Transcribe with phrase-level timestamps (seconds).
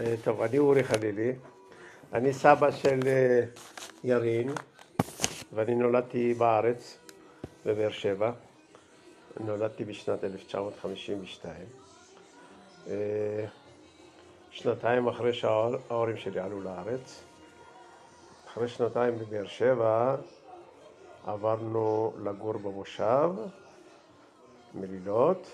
[0.00, 1.32] אה, טוב, אני אורי חלילי,
[2.12, 3.40] אני סבא של אה,
[4.04, 4.50] ירין,
[5.52, 6.98] ואני נולדתי בארץ,
[7.66, 8.32] בבאר שבע.
[9.40, 11.54] נולדתי בשנת 1952.
[12.88, 13.44] אה,
[14.50, 17.24] שנתיים אחרי שההורים שלי עלו לארץ.
[18.48, 20.16] אחרי שנתיים בבאר שבע
[21.26, 23.30] עברנו לגור במושב,
[24.74, 25.50] מלילות.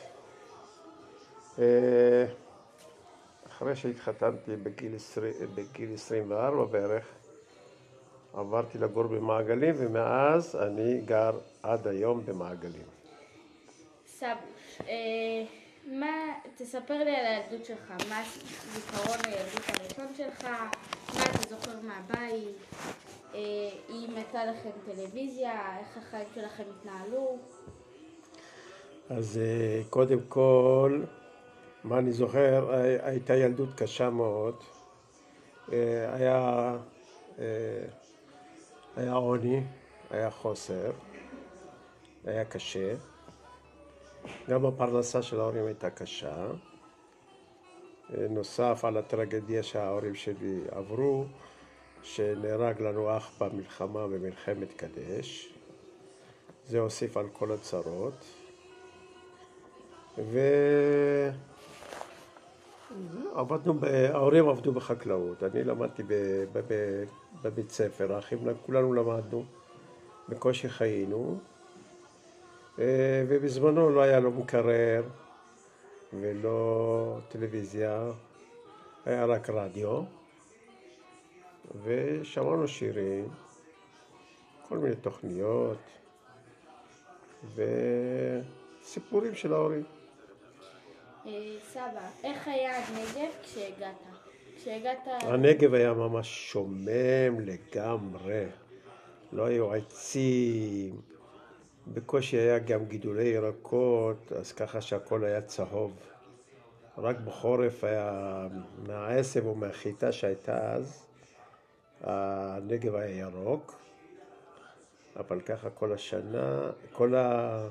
[3.60, 7.04] אחרי שהתחתנתי בגיל, 20, בגיל 24 בערך,
[8.34, 12.86] עברתי לגור במעגלים, ומאז אני גר עד היום במעגלים.
[14.06, 15.44] סבוש, אה,
[15.86, 16.06] מה,
[16.56, 18.22] תספר לי על הילדות שלך, מה
[18.74, 20.44] זיכרון הילדות הראשון שלך,
[21.14, 22.56] מה אתה זוכר מהבית,
[23.34, 23.40] אה,
[23.90, 27.38] אם הייתה לכם טלוויזיה, איך החיים שלכם התנהלו?
[29.10, 31.02] אז אה, קודם כל,
[31.84, 32.70] מה אני זוכר,
[33.02, 34.54] הייתה ילדות קשה מאוד.
[35.72, 36.76] אה, היה,
[37.38, 37.84] אה,
[38.96, 39.62] היה עוני,
[40.10, 40.90] היה חוסר,
[42.24, 42.94] היה קשה.
[44.48, 46.46] גם הפרנסה של ההורים הייתה קשה.
[48.14, 51.24] אה, נוסף על הטרגדיה שההורים שלי עברו,
[52.02, 55.54] שנהרג לנו אח במלחמה במלחמת קדש.
[56.66, 58.24] זה הוסיף על כל הצרות.
[60.18, 60.38] ו...
[63.34, 63.80] עבדנו,
[64.12, 66.02] ההורים עבדו בחקלאות, אני למדתי
[67.42, 69.44] בבית ספר, האחים, כולנו למדנו,
[70.28, 71.38] בקושי חיינו,
[72.78, 75.02] אה, ובזמנו לא היה לו מקרר
[76.12, 78.10] ולא טלוויזיה,
[79.04, 80.02] היה רק רדיו,
[81.84, 83.28] ושמענו שירים,
[84.68, 85.78] כל מיני תוכניות
[88.84, 89.99] וסיפורים של ההורים.
[91.26, 93.94] אה, סבא, איך היה הנגב כשהגעת?
[94.56, 94.98] כשהגעת...
[95.06, 98.44] הנגב היה ממש שומם לגמרי.
[99.32, 101.00] לא היו עצים,
[101.86, 105.92] בקושי היה גם גידולי ירקות, אז ככה שהכל היה צהוב.
[106.98, 108.46] רק בחורף היה,
[108.86, 111.06] מהעשב או מהחיטה שהייתה אז,
[112.00, 113.80] הנגב היה ירוק,
[115.16, 117.68] אבל ככה כל השנה, כל ה...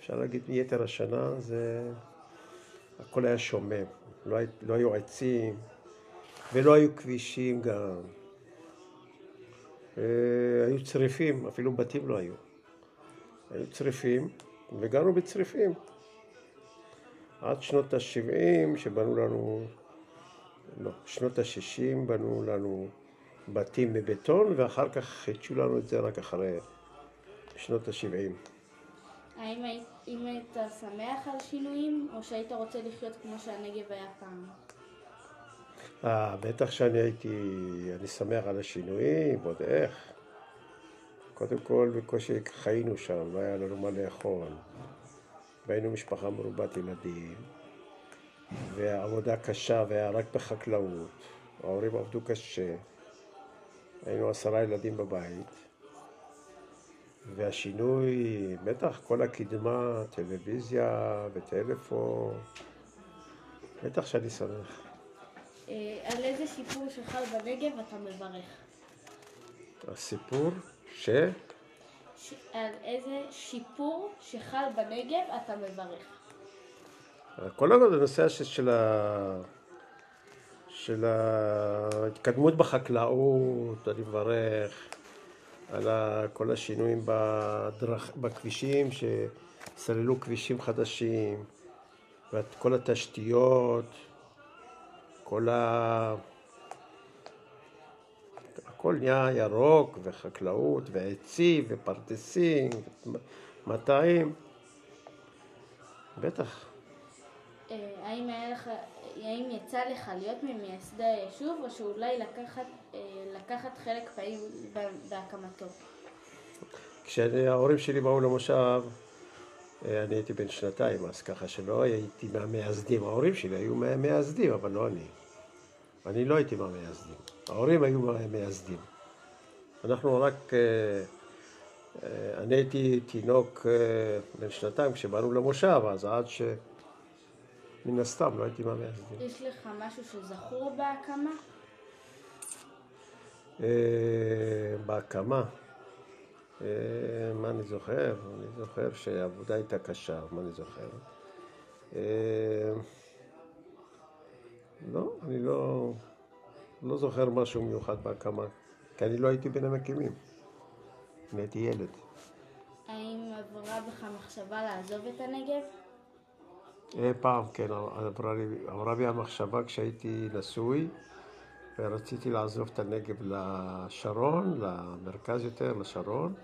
[0.00, 1.82] אפשר להגיד מיתר השנה זה
[2.98, 3.84] הכל היה שומם,
[4.26, 5.56] לא, לא היו עצים
[6.52, 8.00] ולא היו כבישים גם.
[9.98, 10.02] אה,
[10.66, 12.34] היו צריפים, אפילו בתים לא היו.
[13.50, 14.28] היו צריפים
[14.80, 15.72] וגרנו בצריפים.
[17.40, 19.66] עד שנות ה-70 שבנו לנו,
[20.80, 22.88] לא, שנות ה-60 בנו לנו
[23.52, 26.58] בתים מבטון ואחר כך חידשו לנו את זה רק אחרי
[27.56, 28.57] שנות ה-70.
[29.38, 34.46] האם היית שמח על שינויים, או שהיית רוצה לחיות כמו שהנגב היה פעם?
[36.04, 37.28] אה, בטח שאני הייתי,
[38.00, 40.12] אני שמח על השינויים, עוד איך.
[41.34, 44.48] קודם כל, בקושי חיינו שם, לא היה לנו מה לאכול.
[45.66, 47.34] והיינו משפחה מרובת ילדים,
[48.74, 51.10] והעבודה קשה והיה רק בחקלאות.
[51.64, 52.74] ההורים עבדו קשה.
[54.06, 55.67] היינו עשרה ילדים בבית.
[57.36, 62.34] והשינוי, בטח כל הקדמה, טלוויזיה וטלפון,
[63.84, 64.80] בטח שאני שמח.
[65.68, 68.44] אה, על איזה סיפור שחל בנגב אתה מברך?
[69.88, 70.50] הסיפור
[70.94, 71.10] ש...
[72.18, 72.34] ש...
[72.52, 76.18] על איזה שיפור שחל בנגב אתה מברך?
[77.56, 79.40] כל הנושא של, ה...
[80.68, 84.97] של ההתקדמות בחקלאות, אני מברך.
[85.72, 85.88] על
[86.32, 88.16] כל השינויים בדרכ...
[88.16, 91.44] בכבישים, שסללו כבישים חדשים,
[92.32, 93.84] וכל התשתיות,
[95.24, 96.14] כל ה...
[98.66, 102.70] הכל נהיה ירוק, וחקלאות, ועצים, ופרדסים,
[103.66, 104.32] מטעים.
[106.20, 106.64] בטח.
[107.70, 108.70] אה, האם לך,
[109.16, 112.66] האם יצא לך להיות ממייסדי היישוב, או שאולי לקחת,
[113.36, 114.40] לקחת חלק פעיל
[115.08, 115.66] בהקמתו?
[117.04, 118.82] כשההורים שלי באו למושב,
[119.84, 123.04] אה, אני הייתי בן שנתיים, אז ככה שלא הייתי מהמייסדים.
[123.04, 125.06] ההורים שלי היו מהמייסדים, אבל לא אני.
[126.06, 127.14] אני לא הייתי מהמייסדים.
[127.48, 128.78] ההורים היו מהמייסדים.
[129.84, 130.52] אנחנו רק...
[132.38, 133.66] אני הייתי תינוק
[134.38, 136.42] בן שנתיים כשבאנו למושב, אז עד ש...
[137.86, 139.18] מן הסתם, לא הייתי מהמייסדים.
[139.20, 141.30] יש לך משהו שזכור בהקמה?
[143.62, 145.44] אה, בהקמה?
[146.60, 146.66] אה,
[147.34, 148.16] מה אני זוכר?
[148.34, 150.88] אני זוכר שהעבודה הייתה קשה, מה אני זוכר?
[151.96, 152.72] אה,
[154.92, 155.92] לא, אני לא,
[156.82, 158.44] לא זוכר משהו מיוחד בהקמה,
[158.96, 160.12] כי אני לא הייתי בין המקימים.
[161.32, 161.88] אני הייתי ילד.
[162.88, 165.62] האם עברה בך מחשבה לעזוב את הנגב?
[166.94, 170.88] אי פעם, כן, עברה, לי, עברה בי המחשבה כשהייתי נשוי,
[171.78, 176.34] ורציתי לעזוב את הנגב לשרון, למרכז יותר, לשרון,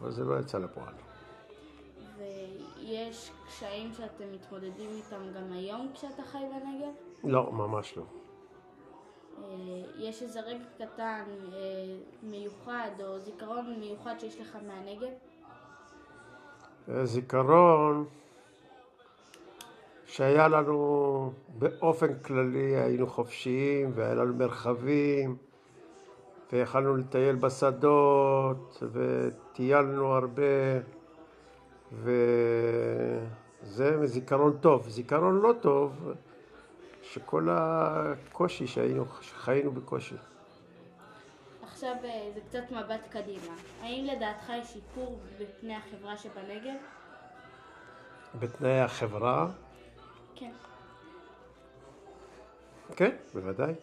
[0.00, 0.94] אבל זה לא יצא לפועל.
[2.18, 6.92] ויש קשיים שאתם מתמודדים איתם גם היום כשאתה חי בנגב?
[7.24, 8.02] לא, ממש לא.
[9.38, 9.46] אה,
[9.98, 11.58] יש איזה רגע קטן, אה,
[12.22, 15.12] מיוחד, או זיכרון מיוחד שיש לך מהנגב?
[17.04, 18.06] זיכרון
[20.10, 25.36] שהיה לנו באופן כללי, היינו חופשיים והיה לנו מרחבים
[26.52, 30.42] ויכלנו לטייל בשדות וטיילנו הרבה
[31.92, 33.26] וזה
[34.06, 34.88] זיכרון טוב.
[34.88, 36.12] זיכרון לא טוב,
[37.02, 40.14] שכל הקושי שהיינו, שחיינו בקושי.
[41.62, 43.54] עכשיו אה, זה קצת מבט קדימה.
[43.82, 46.76] האם לדעתך יש שיפור בפני החברה שבנגב?
[48.40, 49.46] בתנאי החברה?
[50.40, 50.52] כן.
[52.96, 53.74] כן, בוודאי.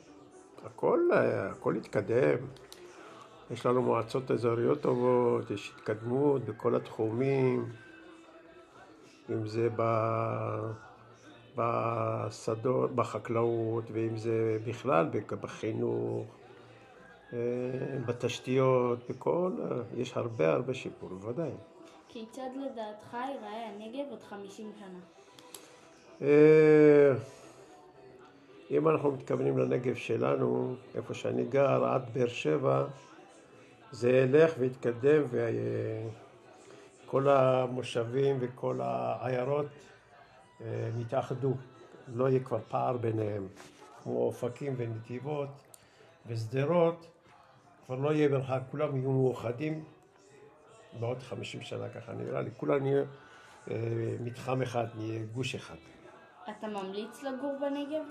[0.66, 1.10] הכל,
[1.52, 2.38] הכל התקדם.
[3.52, 7.66] יש לנו מועצות אזוריות טובות, יש התקדמות בכל התחומים,
[9.30, 9.82] אם זה ב...
[11.56, 15.10] בשדות, בחקלאות, ואם זה בכלל
[15.42, 16.28] בחינוך,
[17.34, 17.40] אה,
[18.06, 19.52] בתשתיות, בכל,
[19.98, 21.52] יש הרבה הרבה שיפור, בוודאי.
[22.08, 25.00] כיצד לדעתך ייראה הנגב עוד 50 שנה?
[26.22, 27.14] אה,
[28.72, 32.86] אם אנחנו מתכוונים לנגב שלנו, איפה שאני גר, עד באר שבע,
[33.92, 35.24] זה ילך ויתקדם
[37.06, 39.66] וכל המושבים וכל העיירות
[41.00, 41.54] יתאחדו,
[42.16, 43.48] לא יהיה כבר פער ביניהם,
[44.04, 45.50] כמו אופקים ונתיבות
[46.28, 47.08] ושדרות,
[47.86, 49.84] כבר לא יהיה מרחק, כולם יהיו מאוחדים
[51.00, 53.04] בעוד חמישים שנה ככה נראה לי, כולם נהיה
[53.72, 53.76] אה,
[54.20, 55.76] מתחם אחד, נהיה גוש אחד.
[56.50, 58.04] אתה ממליץ לגור בנגב?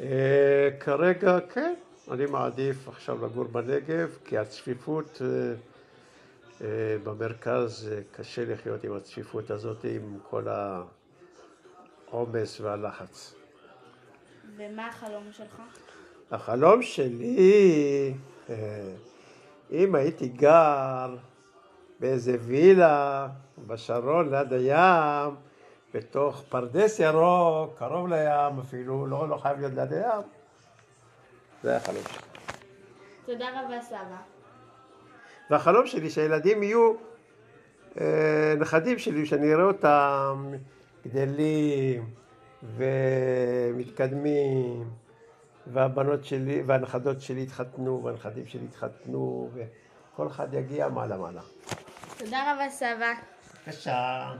[0.00, 1.74] אה, כרגע כן,
[2.10, 5.54] אני מעדיף עכשיו לגור בנגב, כי הצפיפות אה,
[6.60, 10.48] אה, במרכז, קשה לחיות עם הצפיפות הזאת, עם כל.
[12.16, 13.34] העומס והלחץ.
[14.56, 15.62] ומה החלום שלך?
[16.30, 18.14] החלום שלי,
[19.70, 21.16] אם הייתי גר
[22.00, 23.28] באיזה וילה
[23.66, 25.34] בשרון ליד הים,
[25.94, 30.22] בתוך פרדס ירוק, קרוב לים אפילו, לא, לא חייב להיות ליד הים,
[31.62, 32.18] זה החלום שלי.
[33.26, 34.16] תודה רבה סבא.
[35.50, 36.92] והחלום שלי שהילדים יהיו
[38.00, 40.52] אה, נכדים שלי, שאני אראה אותם
[41.06, 42.10] גדלים
[43.76, 44.90] ומתקדמים,
[45.66, 51.42] והבנות שלי והנכדות שלי התחתנו, והנכדים שלי התחתנו, וכל אחד יגיע מעלה מעלה.
[52.18, 53.12] תודה רבה סבא.
[53.66, 54.32] בבקשה.